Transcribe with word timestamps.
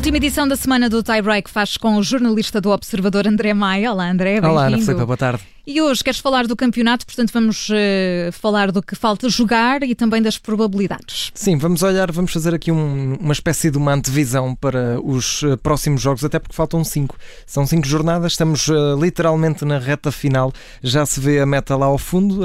última 0.00 0.16
edição 0.16 0.48
da 0.48 0.56
semana 0.56 0.88
do 0.88 1.02
Tie 1.02 1.20
Break 1.20 1.50
faz 1.50 1.76
com 1.76 1.96
o 1.96 2.02
jornalista 2.02 2.58
do 2.58 2.70
Observador 2.70 3.28
André 3.28 3.52
Maia. 3.52 3.92
Olá, 3.92 4.10
André. 4.10 4.40
Olá, 4.40 4.68
Ana 4.68 4.78
Filipe, 4.78 5.04
boa 5.04 5.16
tarde. 5.16 5.42
E 5.72 5.80
hoje 5.80 6.02
queres 6.02 6.18
falar 6.18 6.48
do 6.48 6.56
campeonato, 6.56 7.06
portanto 7.06 7.30
vamos 7.32 7.68
uh, 7.68 8.32
falar 8.32 8.72
do 8.72 8.82
que 8.82 8.96
falta 8.96 9.28
jogar 9.28 9.84
e 9.84 9.94
também 9.94 10.20
das 10.20 10.36
probabilidades. 10.36 11.30
Sim, 11.32 11.58
vamos 11.58 11.84
olhar, 11.84 12.10
vamos 12.10 12.32
fazer 12.32 12.52
aqui 12.52 12.72
um, 12.72 13.14
uma 13.20 13.32
espécie 13.32 13.70
de 13.70 13.78
uma 13.78 13.94
antevisão 13.94 14.52
para 14.52 15.00
os 15.00 15.44
uh, 15.44 15.56
próximos 15.58 16.02
jogos, 16.02 16.24
até 16.24 16.40
porque 16.40 16.56
faltam 16.56 16.82
cinco. 16.82 17.16
São 17.46 17.64
cinco 17.68 17.86
jornadas, 17.86 18.32
estamos 18.32 18.66
uh, 18.66 19.00
literalmente 19.00 19.64
na 19.64 19.78
reta 19.78 20.10
final, 20.10 20.52
já 20.82 21.06
se 21.06 21.20
vê 21.20 21.38
a 21.38 21.46
meta 21.46 21.76
lá 21.76 21.86
ao 21.86 21.98
fundo. 21.98 22.40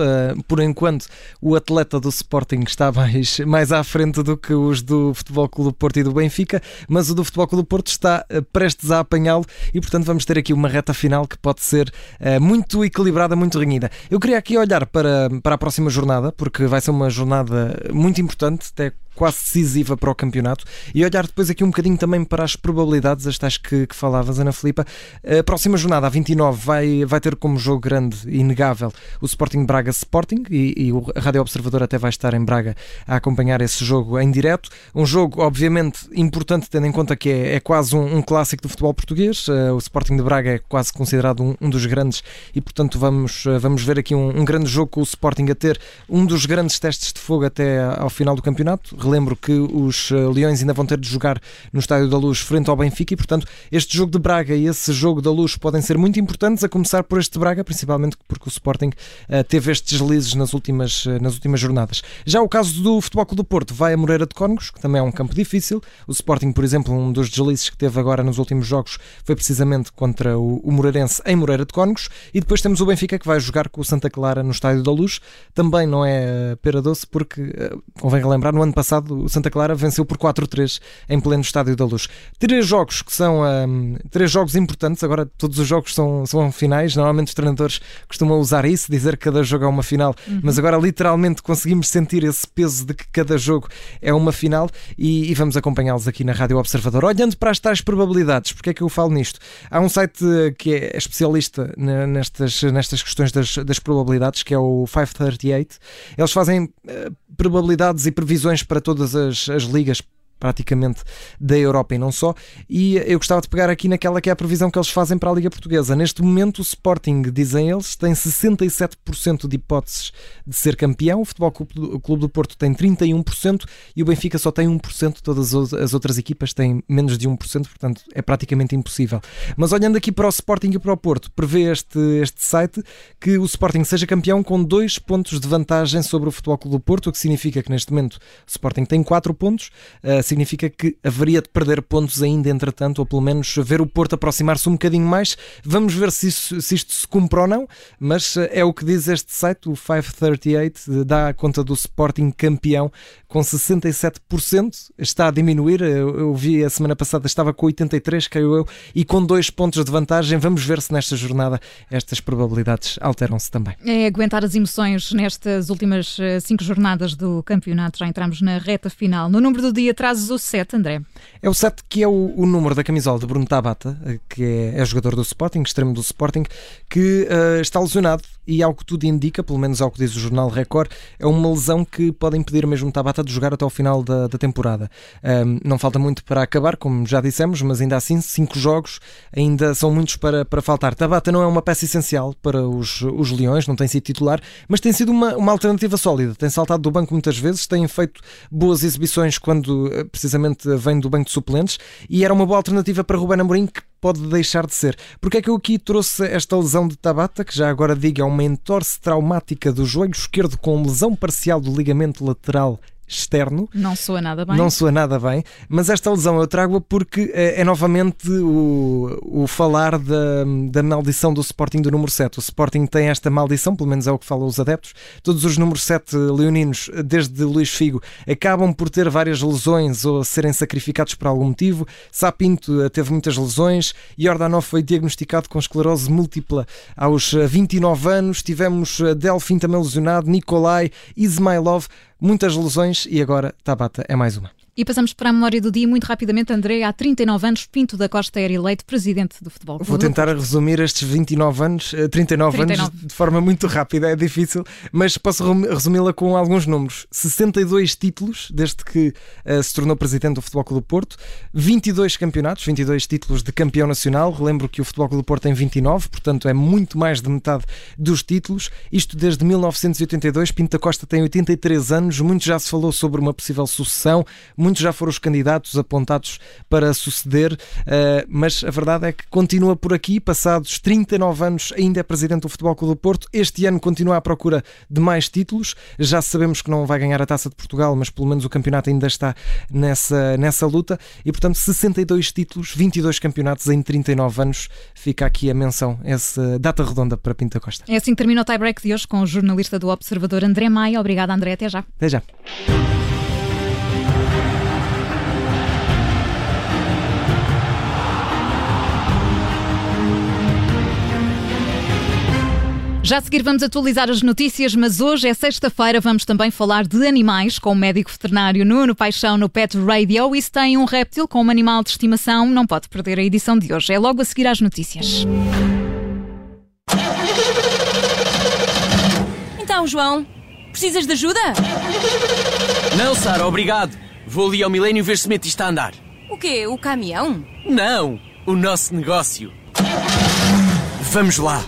por 0.48 0.60
enquanto, 0.60 1.08
o 1.42 1.56
atleta 1.56 2.00
do 2.00 2.10
Sporting 2.10 2.62
está 2.68 2.92
mais, 2.94 3.40
mais 3.40 3.72
à 3.72 3.84
frente 3.84 4.22
do 4.22 4.38
que 4.38 4.54
os 4.54 4.84
do 4.84 5.16
Futebol 5.16 5.50
Clube 5.50 5.76
Porto 5.80 5.98
e 5.98 6.04
do 6.04 6.14
Benfica, 6.14 6.62
mas 6.88 7.10
o 7.10 7.16
do 7.16 7.24
Futebol 7.24 7.48
Clube 7.48 7.68
Porto 7.68 7.88
está 7.88 8.24
prestes 8.54 8.92
a 8.92 9.00
apanhá-lo 9.00 9.48
e, 9.74 9.82
portanto, 9.82 10.06
vamos 10.06 10.26
ter 10.26 10.38
aqui 10.38 10.54
uma 10.54 10.70
reta 10.70 10.94
final 10.94 11.28
que 11.28 11.40
pode 11.40 11.62
ser 11.62 11.92
muito 12.40 12.86
equilibrada 12.86 13.15
equilibrada, 13.16 13.36
muito 13.36 13.58
renhida. 13.58 13.90
Eu 14.12 14.20
queria 14.20 14.38
aqui 14.38 14.58
olhar 14.58 14.86
para, 14.86 15.30
para 15.42 15.56
a 15.56 15.58
próxima 15.58 15.90
jornada, 15.90 16.32
porque 16.32 16.66
vai 16.66 16.82
ser 16.82 16.92
uma 16.92 17.10
jornada 17.10 17.76
muito 17.92 18.20
importante, 18.22 18.70
até 18.74 18.92
quase 19.16 19.38
decisiva 19.38 19.98
para 19.98 20.12
o 20.12 20.16
campeonato 20.16 20.66
e 20.94 21.04
olhar 21.04 21.26
depois 21.26 21.50
aqui 21.50 21.64
um 21.64 21.68
bocadinho 21.68 21.98
também 21.98 22.24
para 22.24 22.44
as 22.44 22.56
probabilidades, 22.56 23.26
as 23.28 23.38
tais 23.38 23.58
que, 23.58 23.88
que 23.88 23.96
falavas, 23.96 24.40
Ana 24.40 24.52
Filipa. 24.52 24.86
A 25.24 25.44
próxima 25.44 25.78
jornada, 25.78 26.08
a 26.08 26.10
29, 26.10 26.66
vai, 26.66 27.06
vai 27.06 27.20
ter 27.20 27.36
como 27.36 27.58
jogo 27.58 27.80
grande 27.80 28.18
e 28.28 28.40
inegável 28.40 28.92
o 29.22 29.26
Sporting 29.26 29.66
Braga 29.66 29.92
Sporting 29.92 30.44
e, 30.50 30.90
e 30.90 30.92
a 31.16 31.20
Rádio 31.20 31.42
Observador 31.42 31.84
até 31.84 31.98
vai 31.98 32.10
estar 32.10 32.34
em 32.34 32.44
Braga 32.44 32.76
a 33.08 33.16
acompanhar 33.16 33.62
esse 33.62 33.84
jogo 33.84 34.20
em 34.20 34.30
direto. 34.32 34.70
Um 34.94 35.06
jogo, 35.06 35.42
obviamente, 35.42 36.08
importante, 36.14 36.70
tendo 36.70 36.88
em 36.88 36.92
conta 36.92 37.16
que 37.16 37.30
é, 37.30 37.56
é 37.56 37.60
quase 37.60 37.96
um, 37.96 38.18
um, 38.18 38.22
clássico 38.22 38.64
do 38.64 38.70
futebol 38.70 38.94
português. 38.94 39.48
Uh, 39.48 39.74
o 39.74 39.78
Sporting 39.78 40.18
de 40.18 40.24
Braga 40.24 40.56
é 40.56 40.60
quase 40.60 40.92
considerado 40.92 41.44
um, 41.44 41.56
um, 41.62 41.70
dos 41.70 41.86
grandes 41.86 42.24
e, 42.54 42.62
portanto, 42.62 43.00
vamos, 43.00 43.46
uh, 43.46 43.60
vamos 43.60 43.84
ver 43.84 44.00
aqui 44.00 44.14
um, 44.16 44.40
um 44.40 44.46
grande 44.46 44.68
jogo 44.68 44.88
com 44.92 45.00
o 45.00 45.04
Sporting 45.04 45.48
a 45.50 45.56
ter 45.56 45.80
um 46.10 46.26
dos 46.26 46.46
grandes 46.46 46.80
testes 46.80 47.14
de 47.14 47.20
fogo 47.20 47.46
até 47.46 47.84
ao 47.84 48.10
final 48.10 48.36
do 48.36 48.42
campeonato 48.42 48.96
relembro 49.06 49.36
que 49.36 49.52
os 49.52 50.12
eh, 50.12 50.16
Leões 50.16 50.62
ainda 50.62 50.74
vão 50.74 50.86
ter 50.86 50.98
de 50.98 51.08
jogar 51.08 51.40
no 51.72 51.80
Estádio 51.80 52.10
da 52.10 52.18
Luz 52.18 52.40
frente 52.40 52.70
ao 52.70 52.76
Benfica 52.76 53.14
e, 53.14 53.18
portanto, 53.18 53.48
este 53.72 53.96
jogo 53.96 54.12
de 54.12 54.20
Braga 54.20 54.56
e 54.56 54.68
esse 54.68 54.92
jogo 54.92 55.22
da 55.22 55.32
Luz 55.32 55.56
podem 55.56 55.82
ser 55.82 55.98
muito 55.98 56.20
importantes, 56.20 56.64
a 56.64 56.70
começar 56.70 57.04
por 57.04 57.20
este 57.20 57.38
Braga, 57.38 57.64
principalmente 57.64 58.18
porque 58.28 58.48
o 58.48 58.50
Sporting 58.50 58.90
uh, 58.90 59.44
teve 59.48 59.72
estes 59.72 60.00
deslizes 60.00 60.34
nas 60.36 60.54
últimas, 60.54 61.06
uh, 61.06 61.22
nas 61.22 61.36
últimas 61.36 61.60
jornadas. 61.60 62.02
Já 62.26 62.42
o 62.42 62.50
caso 62.50 62.82
do 62.82 63.00
Futebol 63.02 63.26
Clube 63.26 63.36
do 63.36 63.44
Porto 63.44 63.74
vai 63.74 63.94
a 63.94 63.98
Moreira 63.98 64.26
de 64.26 64.34
Cónegos, 64.34 64.72
que 64.72 64.80
também 64.80 65.00
é 65.00 65.04
um 65.04 65.12
campo 65.12 65.36
difícil. 65.36 65.82
O 66.08 66.12
Sporting, 66.12 66.52
por 66.52 66.64
exemplo, 66.64 66.94
um 66.94 67.12
dos 67.12 67.30
deslizes 67.30 67.70
que 67.70 67.78
teve 67.78 68.00
agora 68.00 68.24
nos 68.24 68.38
últimos 68.38 68.66
jogos 68.66 68.98
foi 69.24 69.36
precisamente 69.36 69.92
contra 69.92 70.38
o, 70.38 70.72
Moreirense 70.72 71.22
em 71.26 71.36
Moreira 71.36 71.66
de 71.66 71.74
Cónegos. 71.74 72.10
E 72.34 72.40
depois 72.40 72.62
temos 72.62 72.82
o 72.82 72.86
Benfica 72.86 73.20
que 73.20 73.28
vai 73.28 73.40
jogar 73.40 73.70
com 73.70 73.82
o 73.82 73.86
Santa 73.86 74.10
Clara 74.10 74.42
no 74.42 74.52
Estádio 74.52 74.84
da 74.84 74.92
Luz. 74.92 75.20
Também 75.54 75.86
não 75.86 76.06
é 76.06 76.56
pera 76.62 76.82
doce, 76.82 77.06
porque, 77.06 77.54
convém 78.00 78.22
relembrar, 78.22 78.54
no 78.54 78.62
ano 78.62 78.74
passado 78.74 78.95
o 79.00 79.30
Santa 79.30 79.50
Clara 79.50 79.76
venceu 79.76 80.06
por 80.06 80.18
4-3 80.18 80.80
em 81.10 81.20
pleno 81.20 81.42
Estádio 81.42 81.76
da 81.76 81.86
Luz. 81.86 82.08
Três 82.40 82.66
jogos 82.66 83.02
que 83.02 83.14
são 83.14 83.42
um, 83.42 83.98
três 84.10 84.32
jogos 84.32 84.56
importantes, 84.56 85.04
agora 85.04 85.26
todos 85.26 85.60
os 85.60 85.68
jogos 85.68 85.94
são, 85.94 86.26
são 86.26 86.52
finais. 86.52 86.96
Normalmente 86.96 87.30
os 87.30 87.34
treinadores 87.34 87.80
costumam 88.08 88.40
usar 88.40 88.66
isso, 88.66 88.92
dizer 88.92 89.18
que 89.18 89.26
cada 89.26 89.44
jogo 89.44 89.66
é 89.66 89.68
uma 89.68 89.84
final, 89.84 90.16
uhum. 90.28 90.42
mas 90.44 90.58
agora 90.58 90.78
literalmente 90.78 91.42
conseguimos 91.42 91.88
sentir 91.88 92.24
esse 92.24 92.48
peso 92.48 92.86
de 92.86 92.94
que 92.94 93.08
cada 93.12 93.38
jogo 93.38 93.68
é 94.02 94.14
uma 94.14 94.32
final 94.32 94.70
e, 94.98 95.32
e 95.32 95.34
vamos 95.34 95.58
acompanhá-los 95.58 96.08
aqui 96.08 96.24
na 96.24 96.34
Rádio 96.34 96.58
Observador. 96.58 97.06
Olhando 97.06 97.38
para 97.38 97.52
as 97.52 97.60
tais 97.60 97.82
probabilidades, 97.82 98.52
porque 98.52 98.70
é 98.70 98.74
que 98.74 98.82
eu 98.82 98.90
falo 98.90 99.12
nisto? 99.12 99.40
Há 99.70 99.80
um 99.80 99.90
site 99.90 100.24
que 100.58 100.74
é 100.74 100.98
especialista 100.98 101.74
nestas, 101.78 102.62
nestas 102.64 103.04
questões 103.04 103.32
das, 103.32 103.58
das 103.58 103.80
probabilidades, 103.80 104.44
que 104.44 104.54
é 104.54 104.58
o 104.58 104.86
538. 104.86 105.78
Eles 106.18 106.32
fazem 106.32 106.64
uh, 106.64 107.16
probabilidades 107.36 108.06
e 108.06 108.12
previsões 108.12 108.64
para 108.64 108.82
todas 108.86 109.16
as, 109.16 109.50
as 109.50 109.64
ligas 109.64 110.00
praticamente 110.40 111.02
da 111.40 111.58
Europa 111.58 111.96
e 111.96 111.98
não 111.98 112.12
só. 112.12 112.34
E 112.70 112.98
eu 112.98 113.18
gostava 113.18 113.42
de 113.42 113.50
pegar 113.50 113.70
aqui 113.70 113.88
naquela 113.88 114.22
que 114.22 114.30
é 114.30 114.34
a 114.34 114.36
previsão 114.36 114.70
que 114.70 114.78
eles 114.78 114.90
fazem 114.90 115.18
para 115.18 115.30
a 115.30 115.34
Liga 115.34 115.50
Portuguesa. 115.50 115.96
Neste 115.96 116.22
momento, 116.22 116.60
o 116.60 116.62
Sporting, 116.62 117.24
dizem 117.32 117.70
eles, 117.70 117.96
tem 117.96 118.14
67% 118.14 119.48
de 119.48 119.56
hipóteses 119.56 120.12
de 120.46 120.56
ser 120.56 120.76
campeão, 120.76 121.22
o 121.22 121.26
Futebol 121.26 121.52
Clube 121.52 122.22
do 122.22 122.30
Porto 122.30 122.58
tem 122.58 122.74
31% 122.74 123.66
e 123.96 124.04
o 124.04 124.06
Benfica 124.06 124.38
só 124.38 124.52
tem 124.52 124.68
1%, 124.68 125.18
todas 125.22 125.54
as 125.54 125.94
outras 125.94 126.18
equipas 126.18 126.54
têm 126.54 126.84
menos 126.88 127.18
de 127.18 127.28
1%, 127.28 127.38
portanto 127.68 128.04
é 128.14 128.22
praticamente 128.22 128.76
impossível. 128.76 129.22
Mas 129.56 129.72
olhando 129.72 129.98
aqui 129.98 130.12
para 130.12 130.28
o 130.28 130.30
Sporting 130.30 130.72
e 130.72 130.80
para 130.80 130.94
o 130.94 130.98
Porto, 130.98 131.32
prevê 131.32 131.72
este, 131.72 132.00
este 132.22 132.44
site 132.44 132.84
que 133.20 133.38
o 133.38 133.46
Sporting 133.46 133.84
seja 133.84 134.06
campeão 134.06 134.44
com 134.44 134.64
dois 134.64 135.00
pontos 135.00 135.40
de 135.40 135.48
vantagem 135.48 136.02
sobre 136.02 136.30
o 136.30 136.32
Futebol 136.32 136.58
Clube 136.58 136.78
do 136.78 136.80
Porto, 136.80 137.08
o 137.08 137.12
que 137.12 137.18
significa 137.18 137.64
que 137.64 137.72
neste 137.72 137.92
momento 137.92 138.16
o 138.16 138.20
Sporting 138.50 138.86
tem 138.86 139.04
4 139.04 139.34
pontos, 139.34 139.70
significa 140.28 140.70
que 140.70 140.98
haveria 141.04 141.42
de 141.42 141.50
perder 141.50 141.82
pontos 141.82 142.22
ainda, 142.22 142.50
entretanto, 142.50 143.00
ou 143.00 143.06
pelo 143.06 143.22
menos 143.22 143.56
ver 143.64 143.82
o 143.82 143.88
Porto 143.88 144.14
aproximar-se 144.14 144.68
um 144.70 144.74
bocadinho 144.74 145.06
mais. 145.06 145.38
Vamos 145.64 145.94
ver 145.94 146.12
se, 146.12 146.28
isso, 146.28 146.62
se 146.62 146.76
isto 146.76 146.94
se 146.94 147.08
cumpre 147.08 147.40
ou 147.40 147.48
não, 147.48 147.68
mas 148.00 148.38
eh, 148.38 148.50
é 148.54 148.64
o 148.64 148.74
que 148.74 148.86
diz 148.86 149.08
este 149.08 149.34
site, 149.34 149.70
o 149.70 149.74
538, 149.74 151.06
dá 151.06 151.34
conta 151.34 151.64
do 151.64 151.74
Sporting 151.74 152.32
campeão 152.32 152.92
com 153.36 153.42
67%, 153.42 154.92
está 154.98 155.28
a 155.28 155.32
diminuir. 155.32 155.82
Eu, 155.82 156.18
eu 156.18 156.34
vi 156.34 156.64
a 156.64 156.70
semana 156.70 156.96
passada, 156.96 157.28
estava 157.28 157.54
com 157.54 157.66
83, 157.66 158.30
creio 158.30 158.56
eu, 158.56 158.68
e 158.96 159.04
com 159.04 159.26
dois 159.26 159.50
pontos 159.50 159.84
de 159.84 159.92
vantagem. 159.92 160.40
Vamos 160.40 160.64
ver 160.64 160.82
se 160.82 160.94
nesta 160.94 161.18
jornada 161.18 161.60
estas 161.92 162.22
probabilidades 162.22 162.98
alteram-se 163.02 163.52
também. 163.52 163.76
É 163.86 164.06
aguentar 164.06 164.46
as 164.46 164.56
emoções 164.56 165.12
nestas 165.12 165.70
últimas 165.70 166.18
eh, 166.18 166.40
cinco 166.40 166.64
jornadas 166.64 167.14
do 167.14 167.44
campeonato. 167.44 168.00
Já 168.00 168.08
entramos 168.08 168.42
na 168.42 168.58
reta 168.58 168.90
final. 168.90 169.30
No 169.30 169.42
número 169.42 169.64
do 169.64 169.74
dia 169.74 169.94
traz 169.94 170.15
o 170.30 170.38
7, 170.38 170.76
André. 170.76 171.02
É 171.42 171.50
o 171.50 171.54
7 171.54 171.84
que 171.88 172.04
é 172.04 172.08
o, 172.08 172.34
o, 172.36 172.46
número 172.46 172.76
da 172.76 172.84
camisola 172.84 173.20
de 173.20 173.26
Bruno 173.26 173.46
Tabata, 173.46 173.98
que 174.30 174.44
é, 174.44 174.82
é 174.82 174.86
jogador 174.86 175.16
do 175.16 175.22
Sporting, 175.22 175.62
extremo 175.62 175.94
do 175.94 176.02
Sporting, 176.02 176.44
que 176.90 177.28
uh, 177.30 177.62
está 177.62 177.80
lesionado 177.80 178.24
e 178.48 178.62
ao 178.62 178.74
que 178.74 178.86
tudo 178.86 179.06
indica, 179.06 179.44
pelo 179.44 179.60
menos 179.60 179.82
ao 179.82 179.90
que 179.92 179.98
diz 179.98 180.16
o 180.16 180.20
jornal 180.20 180.50
Record, 180.50 180.92
é 181.20 181.26
uma 181.26 181.50
lesão 181.50 181.84
que 181.84 182.12
pode 182.12 182.38
impedir 182.38 182.66
mesmo 182.68 182.92
Tabata 182.92 183.24
de 183.24 183.32
jogar 183.32 183.54
até 183.54 183.64
ao 183.64 183.70
final 183.70 184.04
da, 184.04 184.28
da 184.28 184.38
temporada. 184.38 184.90
Um, 185.24 185.60
não 185.64 185.80
falta 185.80 185.98
muito 185.98 186.24
para 186.24 186.44
acabar, 186.44 186.78
como 186.78 187.06
já 187.06 187.22
dissemos, 187.22 187.62
mas 187.62 187.82
ainda 187.82 187.96
assim, 187.96 188.22
cinco 188.22 188.58
jogos 188.58 189.00
ainda 189.36 189.74
são 189.74 189.92
muitos 189.92 190.16
para, 190.16 190.46
para 190.46 190.62
faltar. 190.62 190.94
Tabata 190.94 191.32
não 191.32 191.42
é 191.42 191.48
uma 191.48 191.62
peça 191.62 191.86
essencial 191.86 192.36
para 192.42 192.62
os, 192.62 193.02
os 193.02 193.32
Leões, 193.32 193.68
não 193.68 193.76
tem 193.76 193.88
sido 193.88 194.04
titular, 194.04 194.40
mas 194.68 194.80
tem 194.80 194.94
sido 194.94 195.12
uma, 195.12 195.36
uma 195.36 195.52
alternativa 195.52 195.98
sólida. 195.98 196.36
Tem 196.36 196.50
saltado 196.50 196.84
do 196.84 196.92
banco 196.92 197.14
muitas 197.14 197.38
vezes, 197.38 197.66
tem 197.66 197.88
feito 197.88 198.22
boas 198.52 198.84
exibições 198.84 199.38
quando 199.38 199.90
eh, 199.92 200.05
precisamente 200.06 200.68
vem 200.78 201.00
do 201.00 201.10
banco 201.10 201.26
de 201.26 201.32
suplentes 201.32 201.78
e 202.10 202.24
era 202.24 202.34
uma 202.34 202.46
boa 202.46 202.58
alternativa 202.58 203.04
para 203.04 203.18
Ruben 203.18 203.42
Amorim 203.42 203.68
que 203.68 203.82
pode 204.00 204.22
deixar 204.28 204.66
de 204.66 204.74
ser. 204.74 204.98
Porque 205.20 205.38
é 205.38 205.42
que 205.42 205.50
eu 205.50 205.56
aqui 205.56 205.80
trouxe 205.80 206.26
esta 206.26 206.56
lesão 206.56 206.88
de 206.88 206.96
Tabata, 206.96 207.44
que 207.44 207.56
já 207.56 207.70
agora 207.70 207.96
digo 207.96 208.22
é 208.22 208.24
uma 208.24 208.44
entorse 208.44 209.00
traumática 209.00 209.72
do 209.72 209.86
joelho 209.86 210.12
esquerdo 210.12 210.58
com 210.58 210.82
lesão 210.82 211.16
parcial 211.16 211.60
do 211.60 211.76
ligamento 211.76 212.24
lateral 212.24 212.80
externo. 213.08 213.70
Não 213.74 213.96
soa 213.96 214.22
nada 214.22 214.46
bem. 214.46 214.58
Não 214.58 214.70
soa 214.70 214.92
nada 214.92 215.20
bem, 215.20 215.44
mas 215.70 215.90
esta 215.90 216.10
lesão 216.10 216.40
eu 216.40 216.48
trago-a 216.48 216.82
porque 216.82 217.32
é, 217.34 217.62
é 217.62 217.64
novamente 217.64 218.30
o, 218.30 219.20
o 219.24 219.48
falar 219.48 219.98
da, 220.00 220.44
da 220.70 220.82
maldição 220.82 221.34
do 221.34 221.42
Sporting 221.42 221.82
do 221.82 221.92
número 221.92 222.12
7. 222.12 222.40
O 222.40 222.42
Sporting 222.42 222.86
tem 222.86 223.10
esta 223.10 223.30
maldição, 223.30 223.76
pelo 223.76 223.90
menos 223.90 224.08
é 224.08 224.12
o 224.12 224.18
que 224.18 224.26
falam 224.26 224.48
os 224.48 224.60
adeptos. 224.60 224.94
Todos 225.22 225.46
os 225.46 225.58
números 225.58 225.84
7 225.84 226.16
leoninos, 226.16 226.90
desde 227.04 227.44
Luís 227.44 227.70
Figo, 227.70 228.02
acabam 228.30 228.74
por 228.74 228.90
ter 228.90 229.10
várias 229.10 229.42
lesões 229.42 230.06
ou 230.06 230.24
serem 230.24 230.54
sacrificados 230.54 231.16
por 231.16 231.28
algum 231.28 231.46
motivo. 231.46 231.88
Sapinto 232.12 232.82
eh, 232.82 232.90
teve 232.90 233.12
muitas 233.12 233.38
lesões. 233.38 233.94
Jordanov 234.18 234.64
foi 234.64 234.82
diagnosticado 234.82 235.48
com 235.48 235.60
esclerose 235.60 236.12
múltipla 236.12 236.66
aos 236.96 237.34
29 237.34 238.10
eh, 238.10 238.14
anos. 238.14 238.42
Tivemos 238.42 239.00
Delfim 239.18 239.60
também 239.60 239.80
lesionado, 239.80 240.30
Nikolai, 240.30 240.92
Ismailov 241.16 241.88
muitas 242.20 242.56
lesões 242.56 243.08
e 243.10 243.22
agora 243.22 243.54
Tabata 243.64 244.04
é 244.08 244.16
mais 244.16 244.38
uma. 244.38 244.52
E 244.78 244.84
passamos 244.84 245.14
para 245.14 245.30
a 245.30 245.34
memória 245.34 245.62
do 245.62 245.72
dia 245.72 245.88
muito 245.88 246.04
rapidamente. 246.04 246.52
André, 246.52 246.84
há 246.84 246.92
39 246.92 247.48
anos, 247.48 247.66
Pinto 247.66 247.96
da 247.96 248.10
Costa 248.10 248.42
era 248.42 248.52
eleito 248.52 248.84
presidente 248.84 249.42
do 249.42 249.50
futebol. 249.50 249.80
Vou 249.82 249.98
tentar 249.98 250.28
resumir 250.28 250.82
estes 250.82 251.08
29 251.08 251.64
anos, 251.64 251.92
39, 252.12 252.58
39, 252.58 252.74
anos 252.74 252.92
de 252.94 253.16
forma 253.16 253.40
muito 253.40 253.68
rápida, 253.68 254.10
é 254.10 254.18
difícil, 254.18 254.66
mas 254.92 255.18
posso 255.18 255.50
resumi-la 255.64 256.12
com 256.12 256.36
alguns 256.36 256.68
números. 256.68 257.08
62 257.10 257.96
títulos 257.96 258.52
desde 258.54 258.84
que 258.84 259.14
uh, 259.46 259.64
se 259.64 259.74
tornou 259.74 259.96
presidente 259.96 260.36
do 260.36 260.42
Futebol 260.42 260.66
Clube 260.66 260.82
do 260.82 260.86
Porto, 260.86 261.16
22 261.54 262.18
campeonatos, 262.18 262.66
22 262.66 263.08
títulos 263.08 263.42
de 263.42 263.54
campeão 263.54 263.88
nacional. 263.88 264.30
Relembro 264.34 264.68
que 264.68 264.82
o 264.82 264.84
Futebol 264.84 265.08
Clube 265.08 265.24
do 265.24 265.26
Porto 265.26 265.44
tem 265.44 265.54
29, 265.54 266.10
portanto 266.10 266.50
é 266.50 266.54
muito 266.54 266.98
mais 266.98 267.22
de 267.22 267.30
metade 267.30 267.64
dos 267.98 268.22
títulos. 268.24 268.70
Isto 268.92 269.16
desde 269.16 269.46
1982. 269.46 270.52
Pinto 270.52 270.72
da 270.72 270.80
Costa 270.80 271.08
tem 271.08 271.22
83 271.22 271.94
anos, 271.94 272.20
muito 272.20 272.44
já 272.44 272.60
se 272.60 272.70
falou 272.70 272.92
sobre 272.92 273.22
uma 273.22 273.34
possível 273.34 273.66
sucessão 273.66 274.26
muitos 274.66 274.82
já 274.82 274.92
foram 274.92 275.12
os 275.12 275.20
candidatos 275.20 275.78
apontados 275.78 276.40
para 276.68 276.92
suceder, 276.92 277.56
mas 278.28 278.64
a 278.64 278.72
verdade 278.72 279.06
é 279.06 279.12
que 279.12 279.28
continua 279.30 279.76
por 279.76 279.94
aqui, 279.94 280.20
passados 280.20 280.80
39 280.80 281.46
anos, 281.46 281.74
ainda 281.78 282.00
é 282.00 282.04
presidente 282.04 282.42
do 282.42 282.50
Futebol 282.50 282.76
Clube 282.76 282.96
do 282.96 282.98
Porto. 282.98 283.28
Este 283.32 283.68
ano 283.68 283.80
continua 283.80 284.18
à 284.18 284.22
procura 284.22 284.64
de 284.90 285.00
mais 285.00 285.30
títulos. 285.30 285.76
Já 286.00 286.20
sabemos 286.20 286.64
que 286.64 286.72
não 286.72 286.86
vai 286.86 286.98
ganhar 286.98 287.22
a 287.22 287.26
Taça 287.28 287.48
de 287.48 287.56
Portugal, 287.56 287.96
mas 287.96 288.10
pelo 288.10 288.28
menos 288.28 288.44
o 288.44 288.50
campeonato 288.50 288.90
ainda 288.90 289.06
está 289.06 289.36
nessa, 289.70 290.36
nessa 290.38 290.66
luta. 290.66 290.98
E 291.24 291.32
portanto, 291.32 291.56
62 291.56 292.32
títulos, 292.32 292.74
22 292.76 293.20
campeonatos 293.20 293.68
em 293.68 293.82
39 293.82 294.42
anos. 294.42 294.70
Fica 294.96 295.28
aqui 295.28 295.52
a 295.52 295.54
menção, 295.54 296.00
essa 296.04 296.58
data 296.58 296.84
redonda 296.84 297.16
para 297.18 297.36
Pinta 297.36 297.60
Costa. 297.60 297.84
É 297.88 297.98
assim 297.98 298.12
que 298.12 298.18
termina 298.18 298.42
o 298.42 298.46
tie-break 298.46 298.82
de 298.82 298.94
hoje 298.94 299.08
com 299.08 299.22
o 299.22 299.28
jornalista 299.28 299.78
do 299.78 299.90
Observador 299.90 300.44
André 300.44 300.70
Maia. 300.70 301.00
Obrigada, 301.00 301.34
André. 301.34 301.54
Até 301.54 301.70
já. 301.70 301.80
Até 301.80 302.10
já. 302.10 302.24
Já 313.06 313.20
a 313.20 313.22
seguir 313.22 313.44
vamos 313.44 313.62
atualizar 313.62 314.10
as 314.10 314.24
notícias, 314.24 314.74
mas 314.74 315.00
hoje 315.00 315.28
é 315.28 315.34
sexta-feira, 315.36 316.02
vamos 316.02 316.26
também 316.26 316.50
falar 316.50 316.88
de 316.88 317.06
animais 317.06 317.60
com 317.60 317.72
o 317.72 317.76
médico 317.76 318.10
veterinário 318.10 318.66
Nuno 318.66 318.96
Paixão 318.96 319.38
no 319.38 319.48
Pet 319.48 319.78
Radio. 319.78 320.36
E 320.36 320.42
se 320.42 320.52
tem 320.52 320.76
um 320.76 320.86
réptil 320.86 321.28
com 321.28 321.44
um 321.44 321.52
animal 321.52 321.84
de 321.84 321.92
estimação, 321.92 322.48
não 322.48 322.66
pode 322.66 322.90
perder 322.90 323.20
a 323.20 323.24
edição 323.24 323.60
de 323.60 323.72
hoje. 323.72 323.94
É 323.94 324.00
logo 324.00 324.24
a 324.24 324.26
seguir 324.26 324.48
às 324.48 324.60
notícias. 324.60 325.24
Então, 329.60 329.86
João, 329.86 330.26
precisas 330.72 331.06
de 331.06 331.12
ajuda? 331.12 331.40
Não, 332.98 333.14
Sara, 333.14 333.46
obrigado. 333.46 333.96
Vou 334.26 334.48
ali 334.48 334.64
ao 334.64 334.70
milénio 334.72 335.04
ver 335.04 335.20
se 335.20 335.30
mete 335.30 335.48
isto 335.48 335.62
a 335.62 335.68
andar. 335.68 335.94
O 336.28 336.40
quê? 336.40 336.66
O 336.66 336.76
caminhão? 336.76 337.46
Não, 337.70 338.20
o 338.48 338.56
nosso 338.56 338.96
negócio. 338.96 339.54
Vamos 341.12 341.38
lá. 341.38 341.64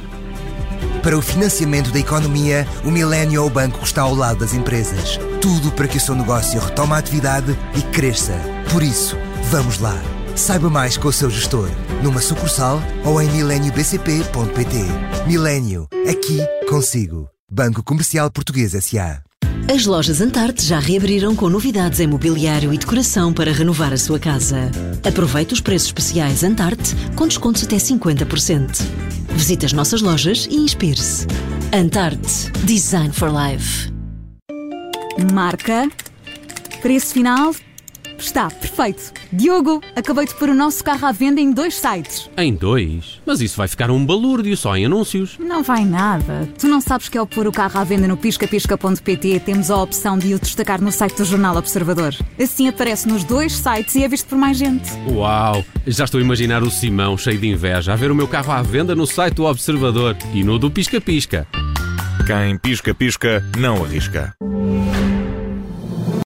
Para 1.07 1.17
o 1.17 1.21
financiamento 1.21 1.89
da 1.89 1.99
economia, 1.99 2.67
o 2.83 2.91
Millennium 2.91 3.45
o 3.45 3.49
banco 3.49 3.81
está 3.81 4.01
ao 4.01 4.13
lado 4.13 4.39
das 4.39 4.53
empresas. 4.53 5.17
Tudo 5.39 5.71
para 5.71 5.87
que 5.87 5.95
o 5.95 6.01
seu 6.01 6.13
negócio 6.13 6.59
retome 6.59 6.91
a 6.91 6.97
atividade 6.97 7.57
e 7.73 7.81
cresça. 7.93 8.33
Por 8.73 8.83
isso, 8.83 9.15
vamos 9.43 9.79
lá. 9.79 9.95
Saiba 10.35 10.69
mais 10.69 10.97
com 10.97 11.07
o 11.07 11.13
seu 11.13 11.29
gestor, 11.29 11.69
numa 12.03 12.19
sucursal 12.19 12.83
ou 13.05 13.21
em 13.21 13.31
mileniobcp.pt. 13.31 14.77
Milênio, 15.25 15.87
aqui 16.09 16.39
consigo. 16.69 17.29
Banco 17.49 17.81
Comercial 17.81 18.29
Português 18.29 18.75
S.A. 18.75 19.26
As 19.69 19.85
lojas 19.85 20.21
Antarte 20.21 20.65
já 20.65 20.79
reabriram 20.79 21.35
com 21.35 21.49
novidades 21.49 21.99
em 21.99 22.07
mobiliário 22.07 22.73
e 22.73 22.77
decoração 22.77 23.33
para 23.33 23.51
renovar 23.51 23.91
a 23.91 23.97
sua 23.97 24.17
casa. 24.17 24.71
Aproveite 25.05 25.53
os 25.53 25.59
preços 25.59 25.89
especiais 25.89 26.41
Antarte 26.41 26.95
com 27.15 27.27
descontos 27.27 27.63
até 27.63 27.75
50%. 27.75 28.81
Visite 29.31 29.65
as 29.65 29.73
nossas 29.73 30.01
lojas 30.01 30.47
e 30.49 30.55
inspire-se. 30.55 31.27
Antarte 31.73 32.49
Design 32.63 33.11
for 33.11 33.29
Life. 33.29 33.91
Marca. 35.33 35.89
Preço 36.81 37.13
final. 37.13 37.53
Está 38.17 38.49
perfeito. 38.49 39.13
Diogo, 39.31 39.81
acabei 39.95 40.25
de 40.25 40.33
pôr 40.35 40.49
o 40.49 40.55
nosso 40.55 40.83
carro 40.83 41.05
à 41.05 41.11
venda 41.11 41.39
em 41.39 41.51
dois 41.51 41.75
sites. 41.75 42.29
Em 42.37 42.53
dois? 42.53 43.21
Mas 43.25 43.41
isso 43.41 43.57
vai 43.57 43.67
ficar 43.67 43.91
um 43.91 44.05
balúrdio 44.05 44.55
só 44.57 44.75
em 44.75 44.85
anúncios. 44.85 45.37
Não 45.39 45.63
vai 45.63 45.85
nada. 45.85 46.49
Tu 46.57 46.67
não 46.67 46.81
sabes 46.81 47.09
que 47.09 47.17
ao 47.17 47.27
pôr 47.27 47.47
o 47.47 47.51
carro 47.51 47.79
à 47.79 47.83
venda 47.83 48.07
no 48.07 48.17
piscapisca.pt 48.17 49.39
temos 49.41 49.69
a 49.69 49.77
opção 49.77 50.17
de 50.17 50.33
o 50.33 50.39
destacar 50.39 50.81
no 50.81 50.91
site 50.91 51.17
do 51.17 51.25
Jornal 51.25 51.55
Observador. 51.57 52.15
Assim 52.41 52.67
aparece 52.67 53.07
nos 53.07 53.23
dois 53.23 53.53
sites 53.53 53.95
e 53.95 54.03
é 54.03 54.07
visto 54.07 54.27
por 54.27 54.37
mais 54.37 54.57
gente. 54.57 54.89
Uau! 55.09 55.63
Já 55.85 56.05
estou 56.05 56.19
a 56.19 56.23
imaginar 56.23 56.63
o 56.63 56.71
Simão 56.71 57.17
cheio 57.17 57.37
de 57.37 57.47
inveja 57.47 57.93
a 57.93 57.95
ver 57.95 58.11
o 58.11 58.15
meu 58.15 58.27
carro 58.27 58.51
à 58.51 58.61
venda 58.61 58.95
no 58.95 59.05
site 59.05 59.35
do 59.35 59.45
Observador 59.45 60.17
e 60.33 60.43
no 60.43 60.57
do 60.57 60.69
Pisca 60.71 60.99
Pisca. 60.99 61.47
Quem 62.25 62.57
pisca 62.57 62.93
pisca 62.93 63.41
não 63.57 63.85
arrisca. 63.85 64.35